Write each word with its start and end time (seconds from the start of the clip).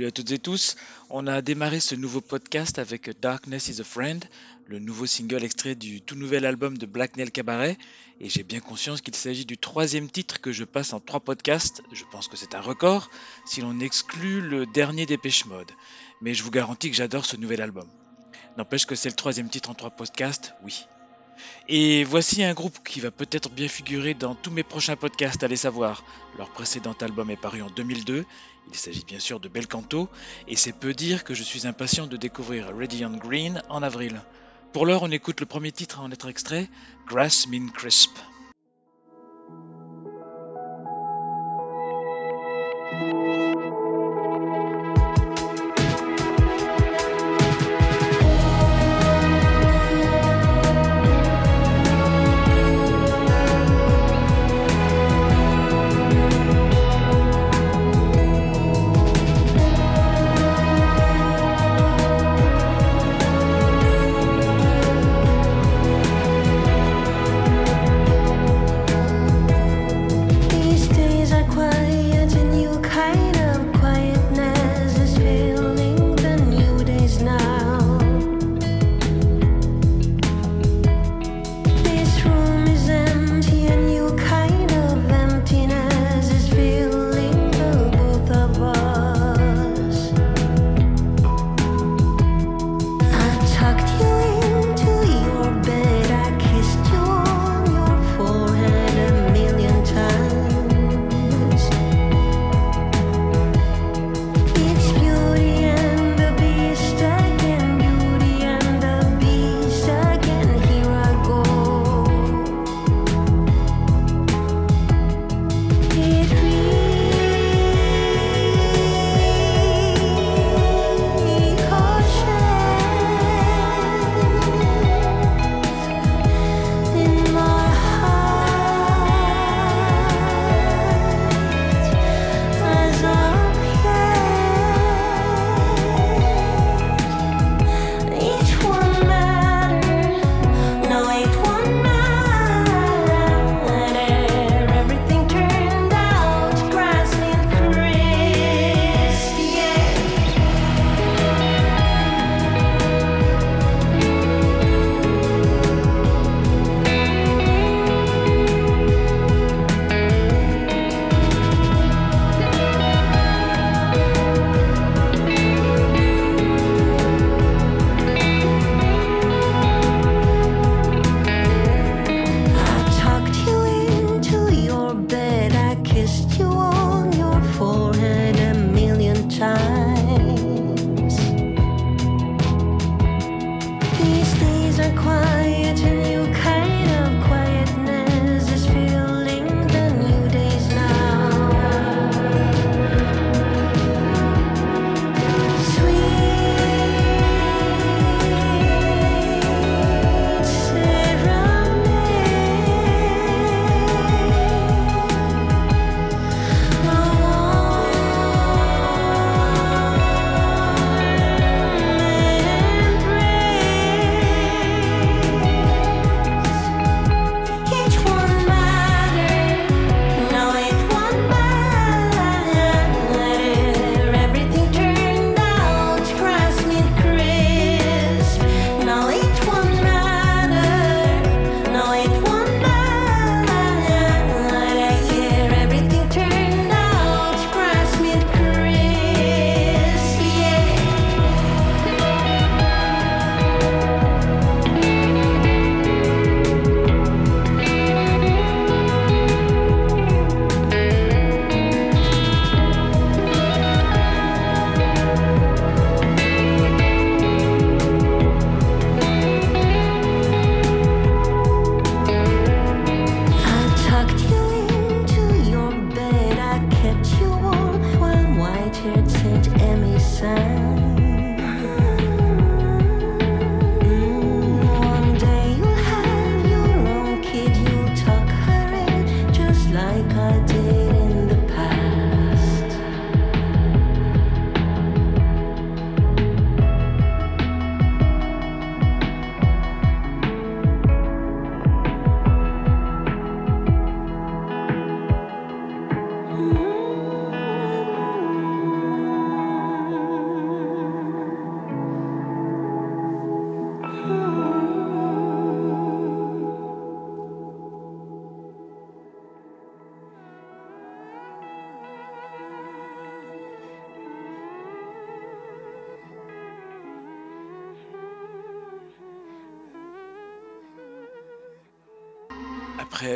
Salut 0.00 0.08
à 0.08 0.12
toutes 0.12 0.30
et 0.30 0.38
tous. 0.38 0.76
On 1.10 1.26
a 1.26 1.42
démarré 1.42 1.78
ce 1.78 1.94
nouveau 1.94 2.22
podcast 2.22 2.78
avec 2.78 3.20
Darkness 3.20 3.68
is 3.68 3.82
a 3.82 3.84
Friend, 3.84 4.24
le 4.66 4.78
nouveau 4.78 5.04
single 5.04 5.44
extrait 5.44 5.74
du 5.74 6.00
tout 6.00 6.14
nouvel 6.14 6.46
album 6.46 6.78
de 6.78 6.86
Black 6.86 7.18
Nail 7.18 7.30
Cabaret. 7.30 7.76
Et 8.18 8.30
j'ai 8.30 8.42
bien 8.42 8.60
conscience 8.60 9.02
qu'il 9.02 9.14
s'agit 9.14 9.44
du 9.44 9.58
troisième 9.58 10.08
titre 10.08 10.40
que 10.40 10.52
je 10.52 10.64
passe 10.64 10.94
en 10.94 11.00
trois 11.00 11.20
podcasts. 11.20 11.82
Je 11.92 12.04
pense 12.10 12.28
que 12.28 12.38
c'est 12.38 12.54
un 12.54 12.62
record 12.62 13.10
si 13.44 13.60
l'on 13.60 13.78
exclut 13.78 14.40
le 14.40 14.64
dernier 14.64 15.04
Dépêche 15.04 15.44
Mode. 15.44 15.70
Mais 16.22 16.32
je 16.32 16.42
vous 16.44 16.50
garantis 16.50 16.90
que 16.90 16.96
j'adore 16.96 17.26
ce 17.26 17.36
nouvel 17.36 17.60
album. 17.60 17.90
N'empêche 18.56 18.86
que 18.86 18.94
c'est 18.94 19.10
le 19.10 19.16
troisième 19.16 19.50
titre 19.50 19.68
en 19.68 19.74
trois 19.74 19.90
podcasts, 19.90 20.54
oui. 20.64 20.86
Et 21.68 22.04
voici 22.04 22.42
un 22.42 22.54
groupe 22.54 22.78
qui 22.84 23.00
va 23.00 23.10
peut-être 23.10 23.50
bien 23.50 23.68
figurer 23.68 24.14
dans 24.14 24.34
tous 24.34 24.50
mes 24.50 24.62
prochains 24.62 24.96
podcasts, 24.96 25.42
allez 25.42 25.56
savoir. 25.56 26.04
Leur 26.38 26.50
précédent 26.50 26.94
album 27.00 27.30
est 27.30 27.36
paru 27.36 27.62
en 27.62 27.70
2002, 27.70 28.24
il 28.68 28.76
s'agit 28.76 29.04
bien 29.04 29.18
sûr 29.18 29.40
de 29.40 29.48
Belcanto, 29.48 30.08
et 30.48 30.56
c'est 30.56 30.72
peu 30.72 30.94
dire 30.94 31.24
que 31.24 31.34
je 31.34 31.42
suis 31.42 31.66
impatient 31.66 32.06
de 32.06 32.16
découvrir 32.16 32.74
Radiant 32.76 33.10
Green 33.10 33.62
en 33.68 33.82
avril. 33.82 34.20
Pour 34.72 34.86
l'heure, 34.86 35.02
on 35.02 35.10
écoute 35.10 35.40
le 35.40 35.46
premier 35.46 35.72
titre 35.72 36.00
en 36.00 36.10
être 36.10 36.28
extrait, 36.28 36.68
Grass 37.06 37.46
Mean 37.48 37.70
Crisp. 37.70 38.12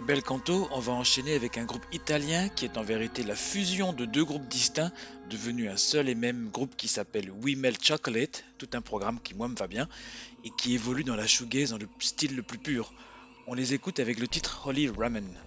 Bel 0.07 0.23
Canto, 0.23 0.69
on 0.71 0.81
va 0.81 0.93
enchaîner 0.93 1.35
avec 1.35 1.57
un 1.57 1.65
groupe 1.65 1.87
italien 1.91 2.51
qui 2.51 2.67
est 2.67 2.77
en 2.77 2.83
vérité 2.83 3.23
la 3.23 3.35
fusion 3.35 3.95
de 3.95 4.05
deux 4.05 4.25
groupes 4.25 4.47
distincts, 4.49 4.93
devenus 5.31 5.71
un 5.71 5.79
seul 5.79 6.11
et 6.11 6.15
même 6.15 6.51
groupe 6.51 6.77
qui 6.77 6.89
s'appelle 6.89 7.31
We 7.31 7.57
Melt 7.57 7.83
Chocolate, 7.83 8.45
tout 8.59 8.69
un 8.75 8.83
programme 8.83 9.19
qui 9.19 9.35
moi 9.35 9.49
me 9.49 9.57
va 9.57 9.67
bien, 9.67 9.89
et 10.45 10.51
qui 10.59 10.75
évolue 10.75 11.05
dans 11.05 11.17
la 11.17 11.27
shoegaze 11.27 11.71
dans 11.71 11.79
le 11.79 11.89
style 12.01 12.37
le 12.37 12.43
plus 12.43 12.59
pur. 12.59 12.93
On 13.47 13.55
les 13.55 13.73
écoute 13.73 13.99
avec 13.99 14.21
le 14.21 14.29
titre 14.29 14.67
Holy 14.67 14.91
Ramen. 14.91 15.39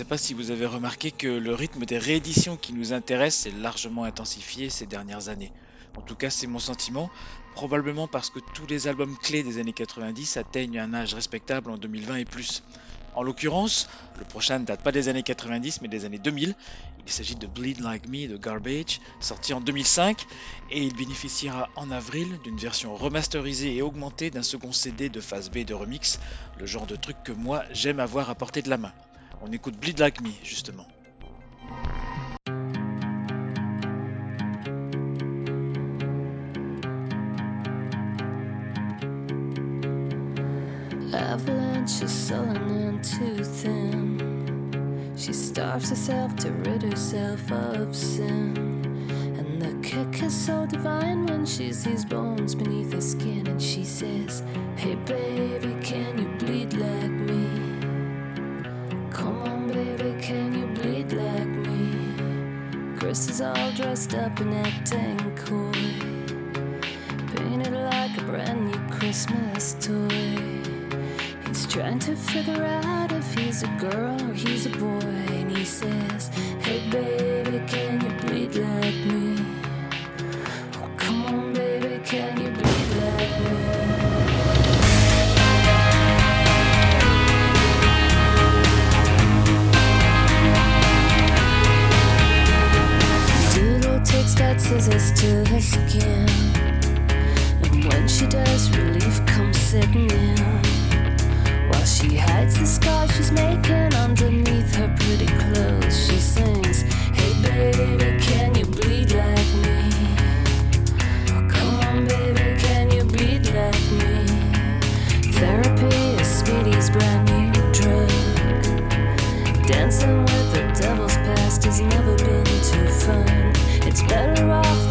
Sais 0.00 0.06
pas 0.06 0.16
si 0.16 0.32
vous 0.32 0.50
avez 0.50 0.64
remarqué 0.64 1.10
que 1.10 1.26
le 1.26 1.54
rythme 1.54 1.84
des 1.84 1.98
rééditions 1.98 2.56
qui 2.56 2.72
nous 2.72 2.94
intéressent 2.94 3.42
s'est 3.42 3.58
largement 3.60 4.04
intensifié 4.04 4.70
ces 4.70 4.86
dernières 4.86 5.28
années. 5.28 5.52
En 5.94 6.00
tout 6.00 6.16
cas, 6.16 6.30
c'est 6.30 6.46
mon 6.46 6.58
sentiment, 6.58 7.10
probablement 7.54 8.08
parce 8.08 8.30
que 8.30 8.38
tous 8.54 8.66
les 8.66 8.88
albums 8.88 9.14
clés 9.18 9.42
des 9.42 9.58
années 9.58 9.74
90 9.74 10.38
atteignent 10.38 10.78
un 10.78 10.94
âge 10.94 11.12
respectable 11.12 11.70
en 11.70 11.76
2020 11.76 12.16
et 12.16 12.24
plus. 12.24 12.62
En 13.14 13.22
l'occurrence, 13.22 13.88
le 14.18 14.24
prochain 14.24 14.60
ne 14.60 14.64
date 14.64 14.82
pas 14.82 14.90
des 14.90 15.08
années 15.08 15.22
90 15.22 15.82
mais 15.82 15.88
des 15.88 16.06
années 16.06 16.18
2000. 16.18 16.54
Il 17.04 17.12
s'agit 17.12 17.36
de 17.36 17.46
Bleed 17.46 17.80
Like 17.80 18.08
Me 18.08 18.26
de 18.26 18.38
Garbage, 18.38 19.00
sorti 19.20 19.52
en 19.52 19.60
2005, 19.60 20.24
et 20.70 20.82
il 20.82 20.96
bénéficiera 20.96 21.68
en 21.76 21.90
avril 21.90 22.38
d'une 22.42 22.56
version 22.56 22.94
remasterisée 22.94 23.76
et 23.76 23.82
augmentée 23.82 24.30
d'un 24.30 24.42
second 24.42 24.72
CD 24.72 25.10
de 25.10 25.20
phase 25.20 25.50
B 25.50 25.58
de 25.58 25.74
remix, 25.74 26.20
le 26.58 26.64
genre 26.64 26.86
de 26.86 26.96
truc 26.96 27.18
que 27.22 27.32
moi 27.32 27.64
j'aime 27.70 28.00
avoir 28.00 28.30
à 28.30 28.34
portée 28.34 28.62
de 28.62 28.70
la 28.70 28.78
main. 28.78 28.94
On 29.42 29.50
écoute 29.52 29.78
Bleed 29.80 29.98
Like 29.98 30.20
Me 30.20 30.32
justement. 30.42 30.86
Avalanche 41.14 42.02
is 42.02 42.12
sullen 42.12 42.70
and 42.70 43.02
too 43.02 43.42
thin. 43.42 45.12
She 45.16 45.32
starves 45.32 45.90
herself 45.90 46.36
to 46.36 46.50
rid 46.50 46.82
herself 46.82 47.50
of 47.50 47.96
sin. 47.96 48.56
And 49.38 49.60
the 49.60 49.88
kick 49.88 50.22
is 50.22 50.34
so 50.34 50.66
divine 50.66 51.26
when 51.26 51.46
she 51.46 51.72
sees 51.72 52.04
bones 52.04 52.54
beneath 52.54 52.92
her 52.92 53.00
skin. 53.00 53.46
And 53.46 53.60
she 53.60 53.84
says, 53.84 54.42
Hey 54.76 54.94
baby, 54.94 55.74
can 55.82 56.18
you 56.18 56.28
bleed 56.38 56.74
like 56.74 57.10
me? 57.10 57.49
Chris 63.10 63.28
is 63.28 63.40
all 63.40 63.72
dressed 63.72 64.14
up 64.14 64.38
and 64.38 64.54
acting 64.54 65.18
coy. 65.34 65.72
Painted 67.34 67.72
like 67.72 68.16
a 68.16 68.22
brand 68.22 68.70
new 68.70 68.96
Christmas 68.98 69.74
toy. 69.80 70.62
He's 71.44 71.66
trying 71.66 71.98
to 71.98 72.14
figure 72.14 72.62
out 72.62 73.10
if 73.10 73.34
he's 73.34 73.64
a 73.64 73.76
girl 73.80 74.16
or 74.30 74.32
he's 74.32 74.66
a 74.66 74.70
boy. 74.70 75.10
And 75.38 75.50
he 75.50 75.64
says, 75.64 76.28
Hey 76.62 76.88
baby, 76.88 77.58
can 77.66 78.00
you 78.00 78.12
bleed 78.28 78.54
like 78.54 78.94
me? 79.12 79.19
Scissors 94.70 95.10
to 95.20 95.44
her 95.50 95.60
skin. 95.60 96.28
And 97.64 97.84
when 97.86 98.06
she 98.06 98.24
does, 98.28 98.70
relief 98.78 99.26
comes 99.26 99.58
sitting 99.58 100.08
in. 100.08 100.38
While 101.68 101.84
she 101.84 102.16
hides 102.16 102.56
the 102.56 102.66
scars 102.66 103.10
she's 103.16 103.32
making 103.32 103.92
underneath 104.06 104.72
her 104.76 104.94
pretty 105.00 105.26
clothes, 105.26 106.06
she 106.06 106.18
sings, 106.18 106.82
Hey 107.18 107.32
baby, 107.42 108.16
can 108.22 108.54
you 108.54 108.64
bleed 108.64 109.10
like 109.10 109.52
me? 109.64 109.90
Come 111.50 111.74
on, 111.88 112.06
baby, 112.06 112.56
can 112.60 112.92
you 112.92 113.02
bleed 113.02 113.46
like 113.52 113.86
me? 114.00 114.24
Therapy 115.32 115.96
is 116.22 116.28
Speedy's 116.28 116.90
brand 116.90 117.24
new 117.26 117.50
drug. 117.72 118.08
Dancing 119.66 120.20
with 120.22 120.52
the 120.54 120.62
devil's 120.80 121.16
past 121.26 121.64
has 121.64 121.80
never 121.80 122.14
been 122.18 122.44
too 122.44 122.88
fun. 123.02 123.59
It's 123.90 124.02
better 124.02 124.48
off 124.52 124.89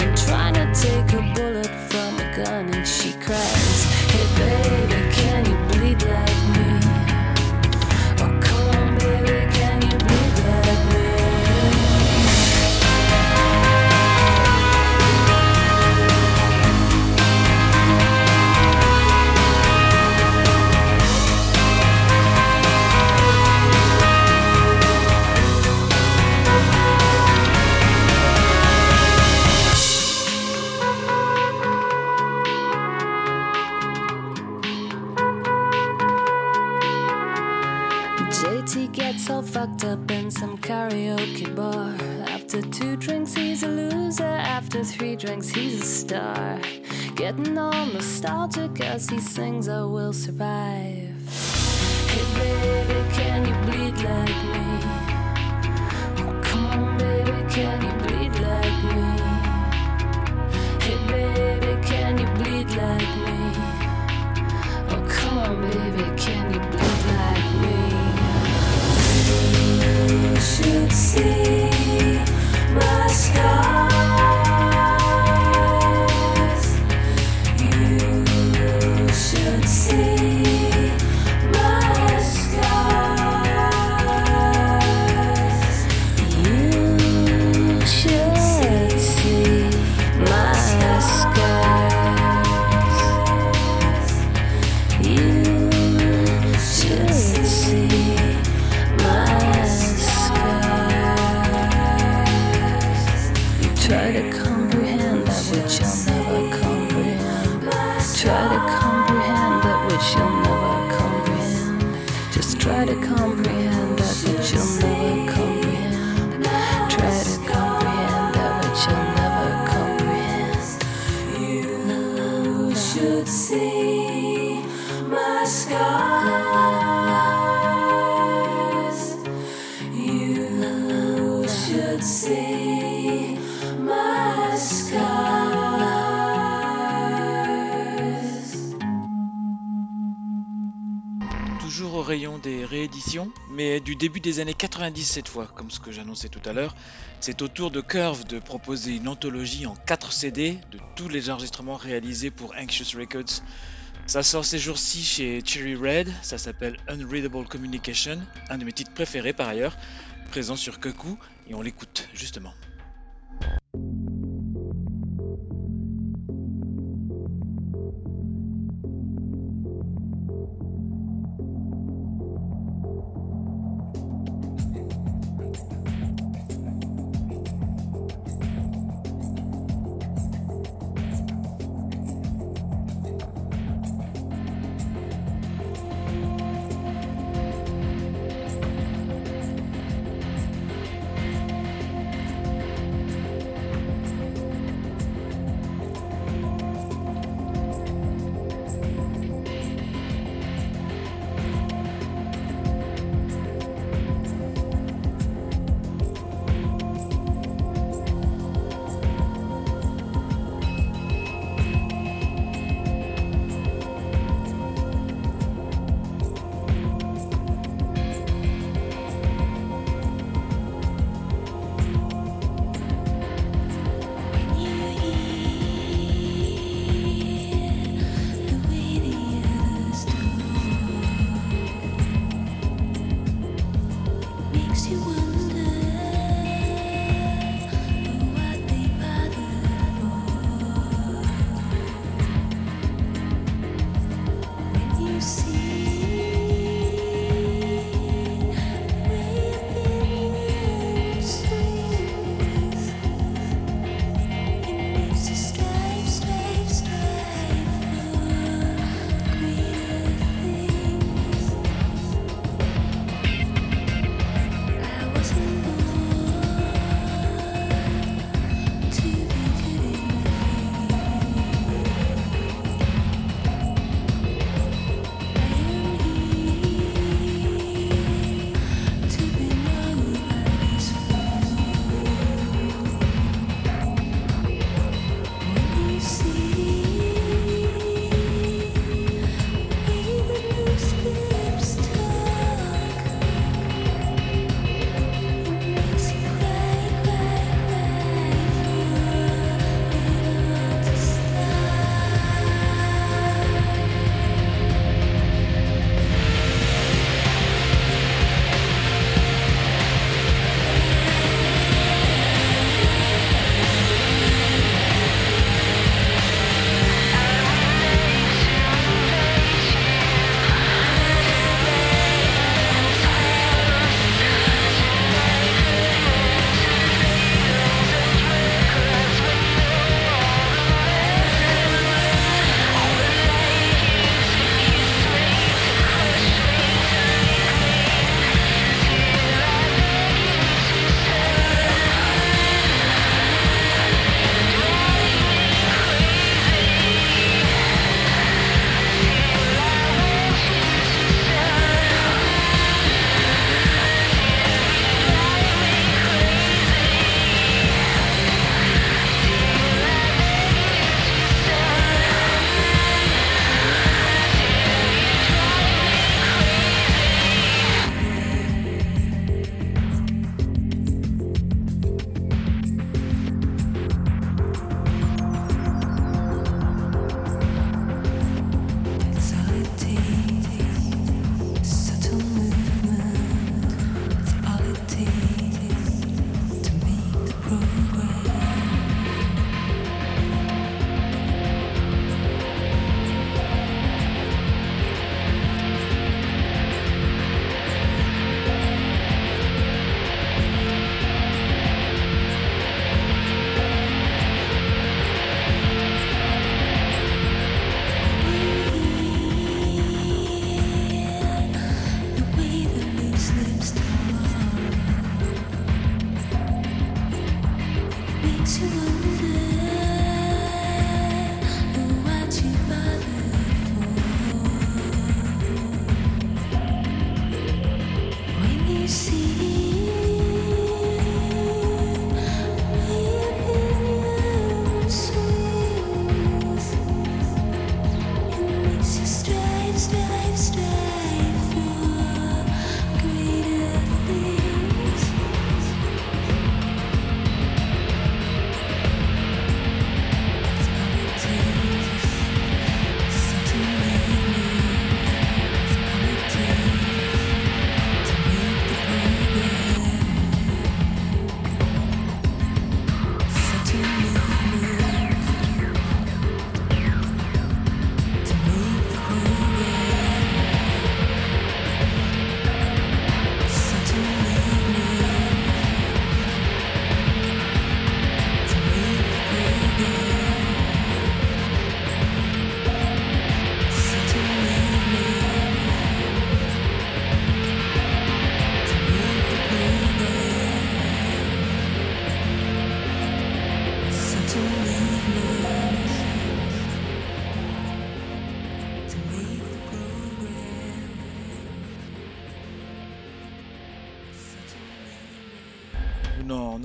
mais 143.50 143.80
du 143.80 143.96
début 143.96 144.20
des 144.20 144.40
années 144.40 144.54
90 144.54 145.04
cette 145.04 145.28
fois, 145.28 145.48
comme 145.56 145.72
ce 145.72 145.80
que 145.80 145.92
j'annonçais 145.92 146.30
tout 146.30 146.42
à 146.46 146.54
l'heure. 146.54 146.76
C'est 147.20 147.42
au 147.42 147.48
tour 147.48 147.72
de 147.72 147.82
Curve 147.82 148.26
de 148.26 148.40
proposer 148.40 148.96
une 148.96 149.08
anthologie 149.08 149.66
en 149.66 149.76
4 149.76 150.12
CD 150.12 150.60
de 150.72 150.80
tous 150.96 151.10
les 151.10 151.30
enregistrements 151.30 151.76
réalisés 151.76 152.30
pour 152.30 152.54
Anxious 152.56 152.98
Records. 152.98 153.42
Ça 154.06 154.22
sort 154.22 154.46
ces 154.46 154.60
jours-ci 154.60 155.04
chez 155.04 155.42
Cherry 155.44 155.76
Red, 155.76 156.12
ça 156.22 156.38
s'appelle 156.38 156.78
Unreadable 156.88 157.48
Communication, 157.48 158.20
un 158.50 158.58
de 158.58 158.66
mes 158.66 158.74
titres 158.74 158.94
préférés 158.94 159.34
par 159.34 159.48
ailleurs, 159.48 159.76
présent 160.30 160.56
sur 160.56 160.80
Koku, 160.80 161.18
et 161.48 161.56
on 161.56 161.62
l'écoute 161.62 162.08
justement. 162.14 162.54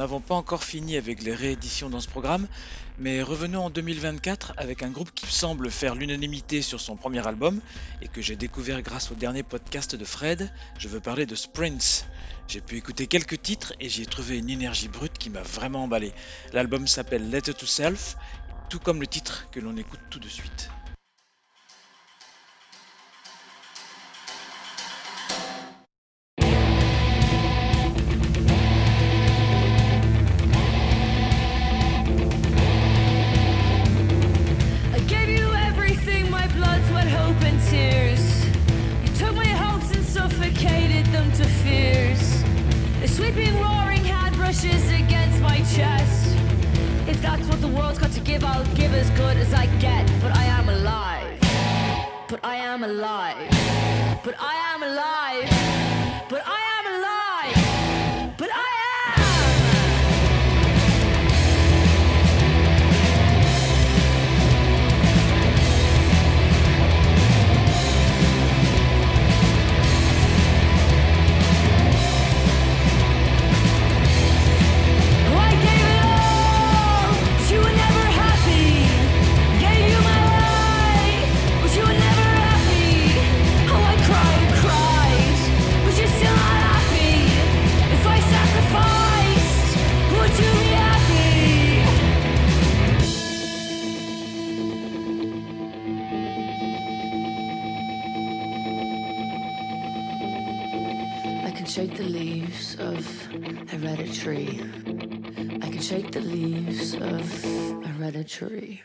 N'avons 0.05 0.21
pas 0.21 0.35
encore 0.35 0.65
fini 0.65 0.99
avec 0.99 1.23
les 1.23 1.35
rééditions 1.35 1.89
dans 1.89 2.01
ce 2.01 2.09
programme, 2.09 2.47
mais 2.99 3.23
revenons 3.23 3.65
en 3.65 3.71
2024 3.71 4.53
avec 4.59 4.83
un 4.83 4.91
groupe 4.91 5.11
qui 5.15 5.33
semble 5.33 5.71
faire 5.71 5.95
l'unanimité 5.95 6.61
sur 6.61 6.79
son 6.79 6.95
premier 6.95 7.27
album 7.27 7.59
et 8.03 8.09
que 8.09 8.21
j'ai 8.21 8.37
découvert 8.37 8.83
grâce 8.83 9.11
au 9.11 9.15
dernier 9.15 9.43
podcast 9.43 9.97
de 9.97 10.05
Fred. 10.05 10.51
Je 10.77 10.89
veux 10.89 11.01
parler 11.01 11.25
de 11.25 11.35
Sprints. 11.35 12.05
J'ai 12.49 12.61
pu 12.61 12.77
écouter 12.77 13.07
quelques 13.07 13.41
titres 13.41 13.73
et 13.81 13.89
j'y 13.89 14.03
ai 14.03 14.07
trouvé 14.07 14.37
une 14.37 14.51
énergie 14.51 14.89
brute 14.89 15.17
qui 15.17 15.31
m'a 15.31 15.43
vraiment 15.43 15.85
emballé. 15.85 16.13
L'album 16.53 16.87
s'appelle 16.87 17.31
Letter 17.31 17.55
to 17.55 17.65
Self, 17.65 18.19
tout 18.69 18.81
comme 18.81 19.01
le 19.01 19.07
titre 19.07 19.49
que 19.53 19.61
l'on 19.61 19.75
écoute 19.79 20.01
tout 20.11 20.19
de 20.19 20.29
suite. 20.29 20.69
against 44.65 45.41
my 45.41 45.59
chest. 45.75 46.37
If 47.07 47.21
that's 47.21 47.47
what 47.49 47.61
the 47.61 47.69
world's 47.69 47.99
got 47.99 48.13
to 48.13 48.21
give, 48.21 48.45
I'll 48.45 48.65
give 48.75 48.95
as 48.95 49.11
good 49.11 49.37
as 49.37 49.53
I 49.53 49.67
get. 49.79 50.11
But 50.23 50.37
I 50.37 50.45
am 50.45 50.69
alive. 50.69 51.39
But 52.29 52.41
I 52.43 52.57
am 52.57 52.83
alive. 52.83 53.51
But 54.25 54.35
I 54.41 54.55
am 54.75 54.83
alive. 54.83 55.14
shake 101.87 101.97
the 101.99 102.05
leaves 102.05 102.77
of 102.79 103.27
hereditary. 103.69 104.59
I 105.61 105.69
can 105.69 105.83
shake 105.83 106.13
the 106.13 106.21
leaves 106.21 106.95
of 106.95 107.45
hereditary. 107.85 108.83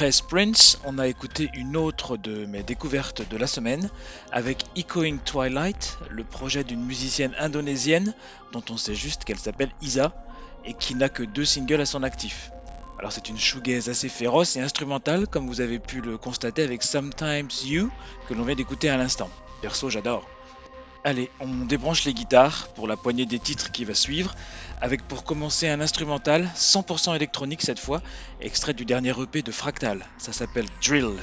Après 0.00 0.12
Sprints, 0.12 0.78
on 0.84 0.98
a 0.98 1.08
écouté 1.08 1.50
une 1.52 1.76
autre 1.76 2.16
de 2.16 2.46
mes 2.46 2.62
découvertes 2.62 3.28
de 3.28 3.36
la 3.36 3.46
semaine 3.46 3.90
avec 4.32 4.64
Echoing 4.74 5.18
Twilight, 5.18 5.98
le 6.08 6.24
projet 6.24 6.64
d'une 6.64 6.82
musicienne 6.82 7.34
indonésienne 7.38 8.14
dont 8.50 8.62
on 8.70 8.78
sait 8.78 8.94
juste 8.94 9.24
qu'elle 9.24 9.38
s'appelle 9.38 9.70
Isa 9.82 10.14
et 10.64 10.72
qui 10.72 10.94
n'a 10.94 11.10
que 11.10 11.22
deux 11.22 11.44
singles 11.44 11.82
à 11.82 11.84
son 11.84 12.02
actif. 12.02 12.50
Alors 12.98 13.12
c'est 13.12 13.28
une 13.28 13.38
shoegaze 13.38 13.90
assez 13.90 14.08
féroce 14.08 14.56
et 14.56 14.62
instrumentale 14.62 15.26
comme 15.26 15.46
vous 15.46 15.60
avez 15.60 15.78
pu 15.78 16.00
le 16.00 16.16
constater 16.16 16.62
avec 16.62 16.82
Sometimes 16.82 17.50
You 17.62 17.90
que 18.26 18.32
l'on 18.32 18.44
vient 18.44 18.56
d'écouter 18.56 18.88
à 18.88 18.96
l'instant. 18.96 19.28
Perso 19.60 19.90
j'adore. 19.90 20.26
Allez, 21.02 21.30
on 21.40 21.64
débranche 21.64 22.04
les 22.04 22.12
guitares 22.12 22.68
pour 22.74 22.86
la 22.86 22.94
poignée 22.94 23.24
des 23.24 23.38
titres 23.38 23.72
qui 23.72 23.86
va 23.86 23.94
suivre, 23.94 24.34
avec 24.82 25.08
pour 25.08 25.24
commencer 25.24 25.66
un 25.66 25.80
instrumental 25.80 26.46
100% 26.54 27.16
électronique 27.16 27.62
cette 27.62 27.78
fois, 27.78 28.02
extrait 28.42 28.74
du 28.74 28.84
dernier 28.84 29.14
EP 29.18 29.40
de 29.40 29.50
Fractal. 29.50 30.04
Ça 30.18 30.34
s'appelle 30.34 30.66
Drill. 30.82 31.16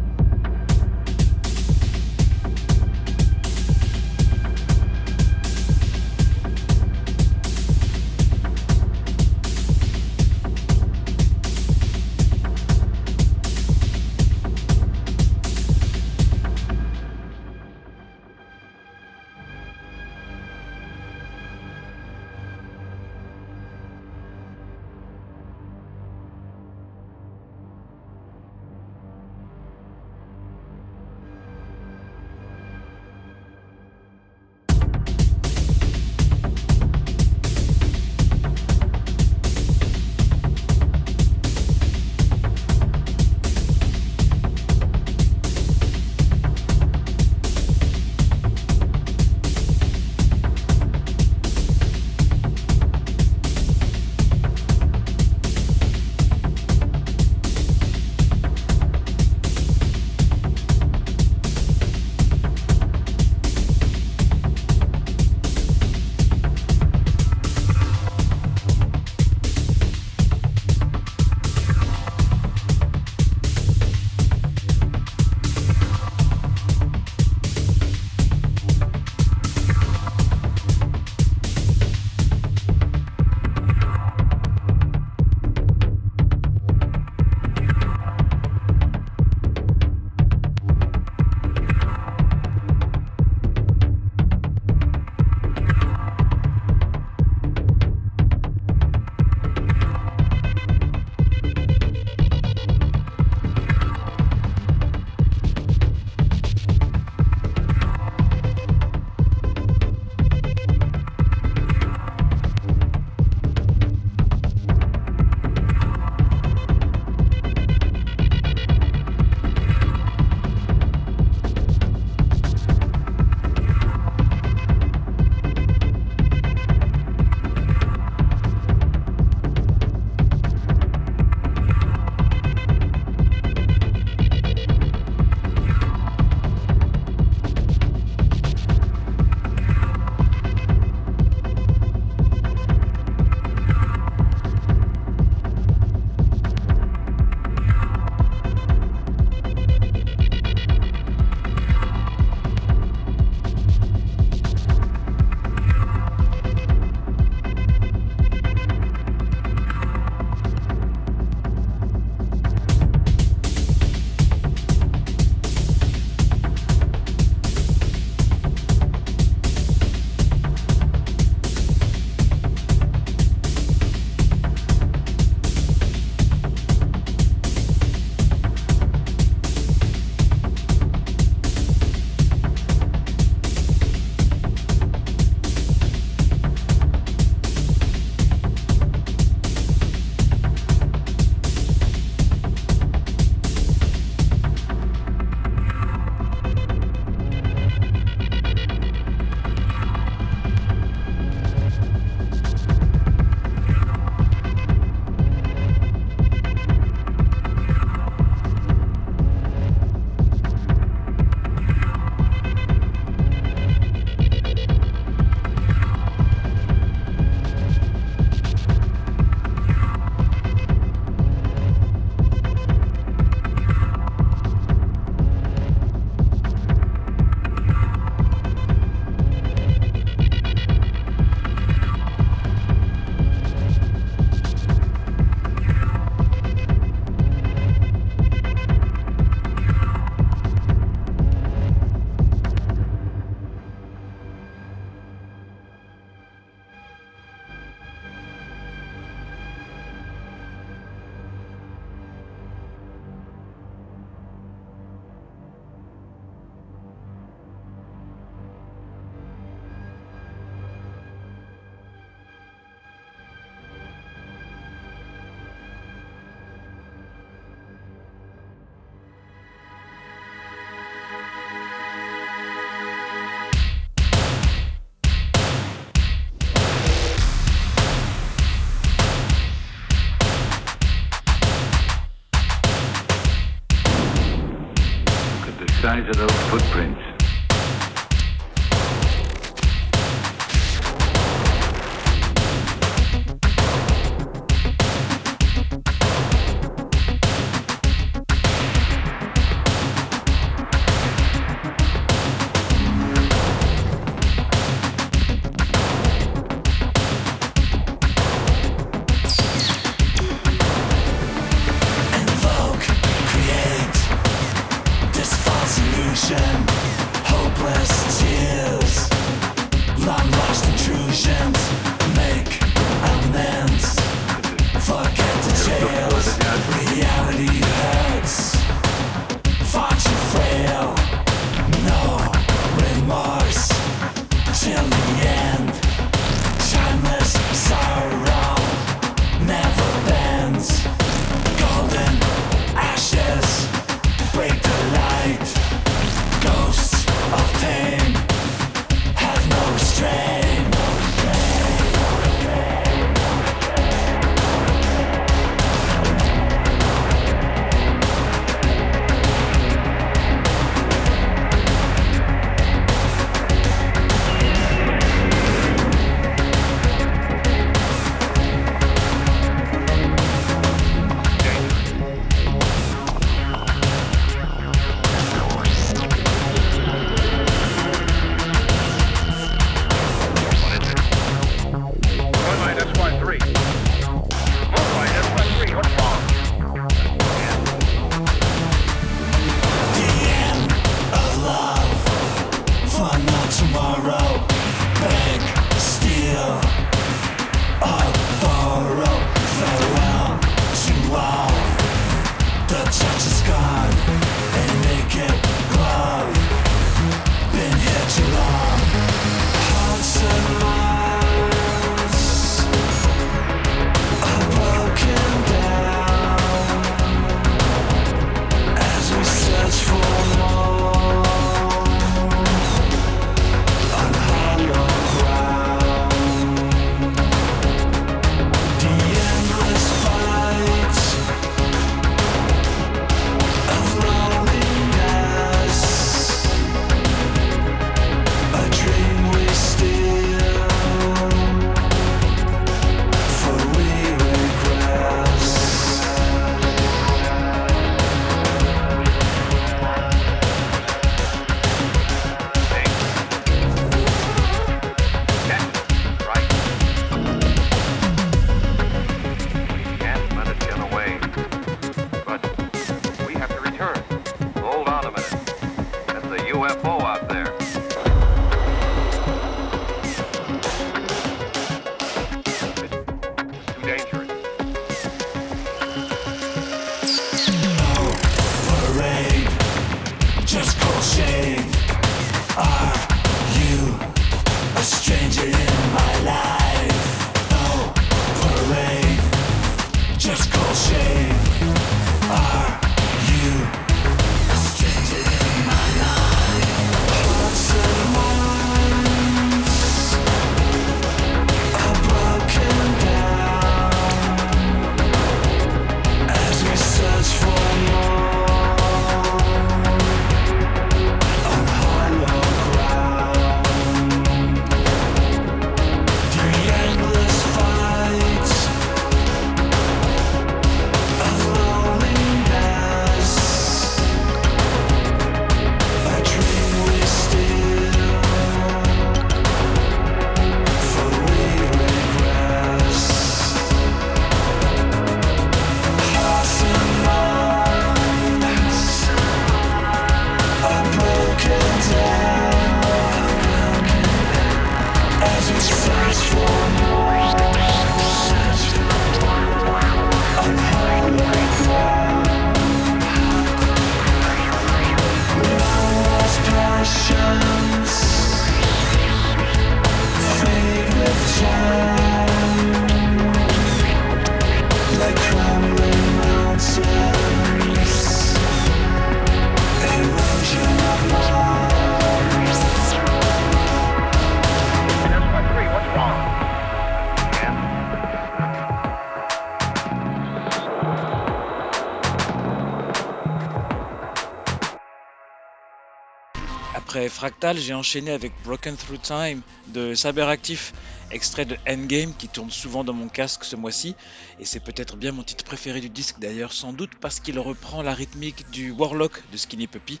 Fractal, 587.22 587.56
j'ai 587.56 587.72
enchaîné 587.72 588.10
avec 588.10 588.32
Broken 588.42 588.76
Through 588.76 589.00
Time 589.00 589.42
de 589.68 589.94
Cyberactive, 589.94 590.72
extrait 591.12 591.44
de 591.44 591.56
Endgame 591.68 592.12
qui 592.16 592.26
tourne 592.26 592.50
souvent 592.50 592.82
dans 592.82 592.94
mon 592.94 593.08
casque 593.08 593.44
ce 593.44 593.54
mois-ci, 593.54 593.94
et 594.40 594.44
c'est 594.44 594.58
peut-être 594.58 594.96
bien 594.96 595.12
mon 595.12 595.22
titre 595.22 595.44
préféré 595.44 595.80
du 595.80 595.88
disque 595.88 596.18
d'ailleurs, 596.18 596.52
sans 596.52 596.72
doute 596.72 596.90
parce 597.00 597.20
qu'il 597.20 597.38
reprend 597.38 597.80
la 597.80 597.94
rythmique 597.94 598.50
du 598.50 598.72
Warlock 598.72 599.22
de 599.30 599.36
Skinny 599.36 599.68
Puppy, 599.68 600.00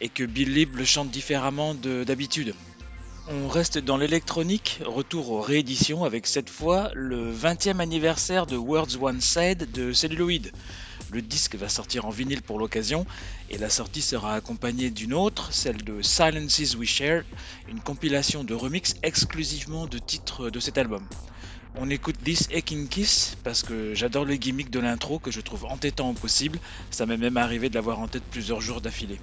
et 0.00 0.08
que 0.08 0.24
Bill 0.24 0.52
Lib 0.54 0.74
le 0.74 0.84
chante 0.84 1.08
différemment 1.08 1.72
d'habitude. 1.76 2.52
On 3.28 3.46
reste 3.46 3.78
dans 3.78 3.96
l'électronique, 3.96 4.80
retour 4.84 5.30
aux 5.30 5.42
rééditions 5.42 6.02
avec 6.02 6.26
cette 6.26 6.50
fois 6.50 6.90
le 6.94 7.32
20e 7.32 7.78
anniversaire 7.78 8.46
de 8.46 8.56
Words 8.56 9.00
One 9.00 9.20
Side 9.20 9.70
de 9.70 9.92
Celluloid. 9.92 10.50
Le 11.12 11.22
disque 11.22 11.54
va 11.54 11.68
sortir 11.68 12.04
en 12.06 12.10
vinyle 12.10 12.42
pour 12.42 12.58
l'occasion 12.58 13.06
et 13.50 13.58
la 13.58 13.70
sortie 13.70 14.02
sera 14.02 14.34
accompagnée 14.34 14.90
d'une 14.90 15.14
autre, 15.14 15.52
celle 15.52 15.84
de 15.84 16.02
Silences 16.02 16.74
We 16.74 16.88
Share, 16.88 17.22
une 17.68 17.80
compilation 17.80 18.42
de 18.42 18.54
remix 18.54 18.94
exclusivement 19.02 19.86
de 19.86 19.98
titres 19.98 20.50
de 20.50 20.58
cet 20.58 20.78
album. 20.78 21.06
On 21.76 21.90
écoute 21.90 22.16
This 22.24 22.48
Aching 22.54 22.88
Kiss 22.88 23.36
parce 23.44 23.62
que 23.62 23.94
j'adore 23.94 24.24
le 24.24 24.34
gimmick 24.34 24.70
de 24.70 24.80
l'intro 24.80 25.18
que 25.18 25.30
je 25.30 25.40
trouve 25.40 25.66
entêtant 25.66 26.10
au 26.10 26.14
possible, 26.14 26.58
ça 26.90 27.06
m'est 27.06 27.16
même 27.16 27.36
arrivé 27.36 27.68
de 27.68 27.74
l'avoir 27.74 28.00
en 28.00 28.08
tête 28.08 28.24
plusieurs 28.30 28.60
jours 28.60 28.80
d'affilée. 28.80 29.20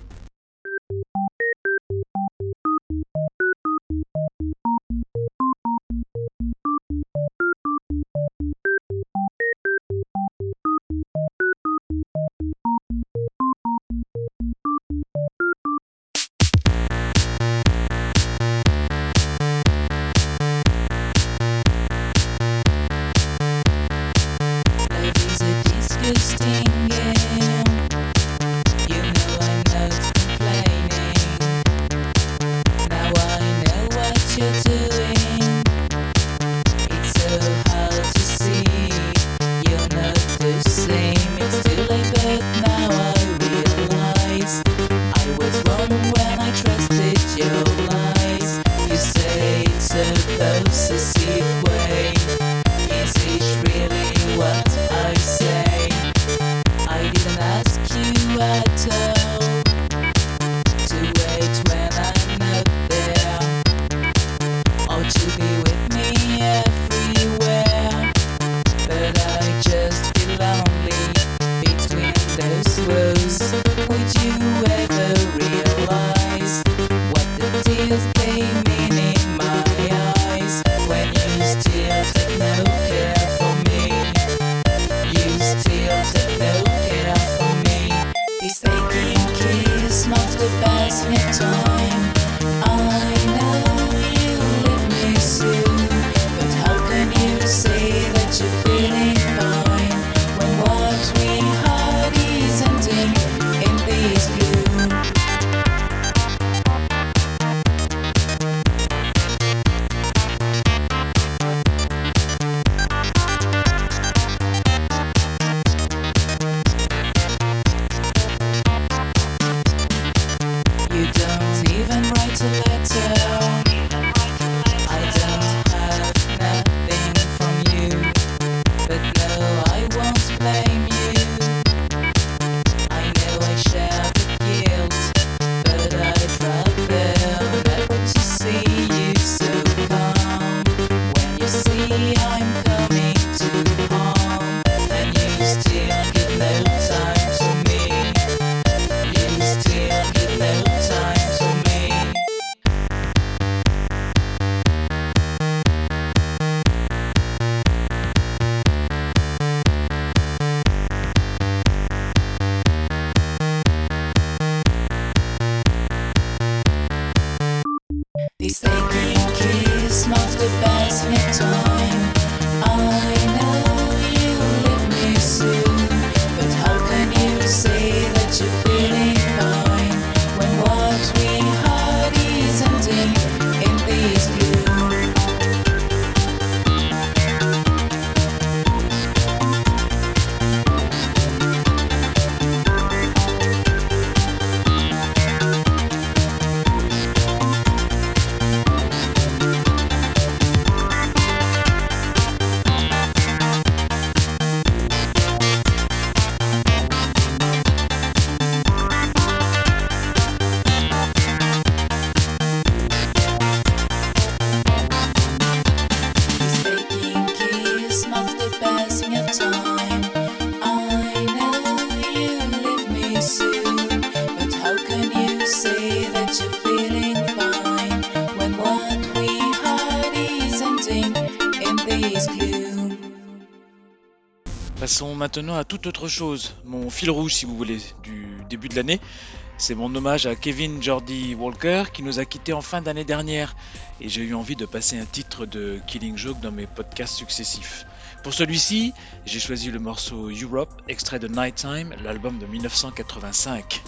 Passons 234.94 235.16
maintenant 235.16 235.56
à 235.56 235.64
toute 235.64 235.88
autre 235.88 236.08
chose, 236.08 236.54
mon 236.66 236.92
fil 236.92 237.10
rouge 237.10 237.34
si 237.34 237.48
vous 237.48 237.58
voulez, 237.58 237.80
du 238.04 238.28
début 238.48 238.70
de 238.70 238.76
l'année. 238.76 239.00
C'est 239.58 239.74
mon 239.74 239.96
hommage 239.96 240.28
à 240.28 240.36
Kevin 240.36 240.84
Jordi 240.84 241.34
Walker 241.34 241.86
qui 241.92 242.04
nous 242.04 242.20
a 242.20 242.26
quittés 242.26 242.54
en 242.54 242.62
fin 242.62 242.80
d'année 242.80 243.04
dernière 243.04 243.56
et 244.00 244.08
j'ai 244.08 244.22
eu 244.22 244.36
envie 244.36 244.56
de 244.56 244.68
passer 244.68 245.00
un 245.00 245.06
titre 245.06 245.48
de 245.48 245.80
Killing 245.88 246.16
Joke 246.16 246.40
dans 246.42 246.52
mes 246.52 246.68
podcasts 246.68 247.16
successifs. 247.16 247.88
Pour 248.22 248.36
celui-ci, 248.36 248.94
j'ai 249.26 249.40
choisi 249.40 249.72
le 249.72 249.80
morceau 249.80 250.30
Europe, 250.30 250.70
extrait 250.88 251.18
de 251.18 251.28
Nighttime, 251.28 251.96
l'album 252.04 252.38
de 252.38 252.46
1985. 252.46 253.82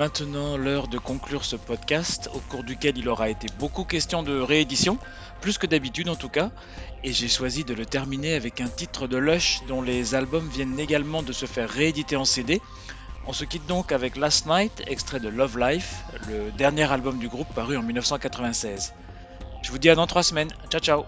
Maintenant 0.00 0.56
l'heure 0.56 0.88
de 0.88 0.96
conclure 0.96 1.44
ce 1.44 1.56
podcast 1.56 2.30
au 2.32 2.38
cours 2.38 2.64
duquel 2.64 2.96
il 2.96 3.06
aura 3.06 3.28
été 3.28 3.48
beaucoup 3.58 3.84
question 3.84 4.22
de 4.22 4.40
réédition, 4.40 4.96
plus 5.42 5.58
que 5.58 5.66
d'habitude 5.66 6.08
en 6.08 6.16
tout 6.16 6.30
cas, 6.30 6.50
et 7.04 7.12
j'ai 7.12 7.28
choisi 7.28 7.64
de 7.64 7.74
le 7.74 7.84
terminer 7.84 8.32
avec 8.32 8.62
un 8.62 8.68
titre 8.68 9.06
de 9.06 9.18
Lush 9.18 9.60
dont 9.68 9.82
les 9.82 10.14
albums 10.14 10.48
viennent 10.48 10.80
également 10.80 11.22
de 11.22 11.34
se 11.34 11.44
faire 11.44 11.68
rééditer 11.68 12.16
en 12.16 12.24
CD. 12.24 12.62
On 13.26 13.34
se 13.34 13.44
quitte 13.44 13.66
donc 13.66 13.92
avec 13.92 14.16
Last 14.16 14.46
Night, 14.46 14.72
extrait 14.86 15.20
de 15.20 15.28
Love 15.28 15.58
Life, 15.58 15.96
le 16.30 16.50
dernier 16.52 16.90
album 16.90 17.18
du 17.18 17.28
groupe 17.28 17.52
paru 17.54 17.76
en 17.76 17.82
1996. 17.82 18.94
Je 19.60 19.70
vous 19.70 19.76
dis 19.76 19.90
à 19.90 19.94
dans 19.94 20.06
trois 20.06 20.22
semaines. 20.22 20.48
Ciao 20.70 20.80
ciao 20.80 21.04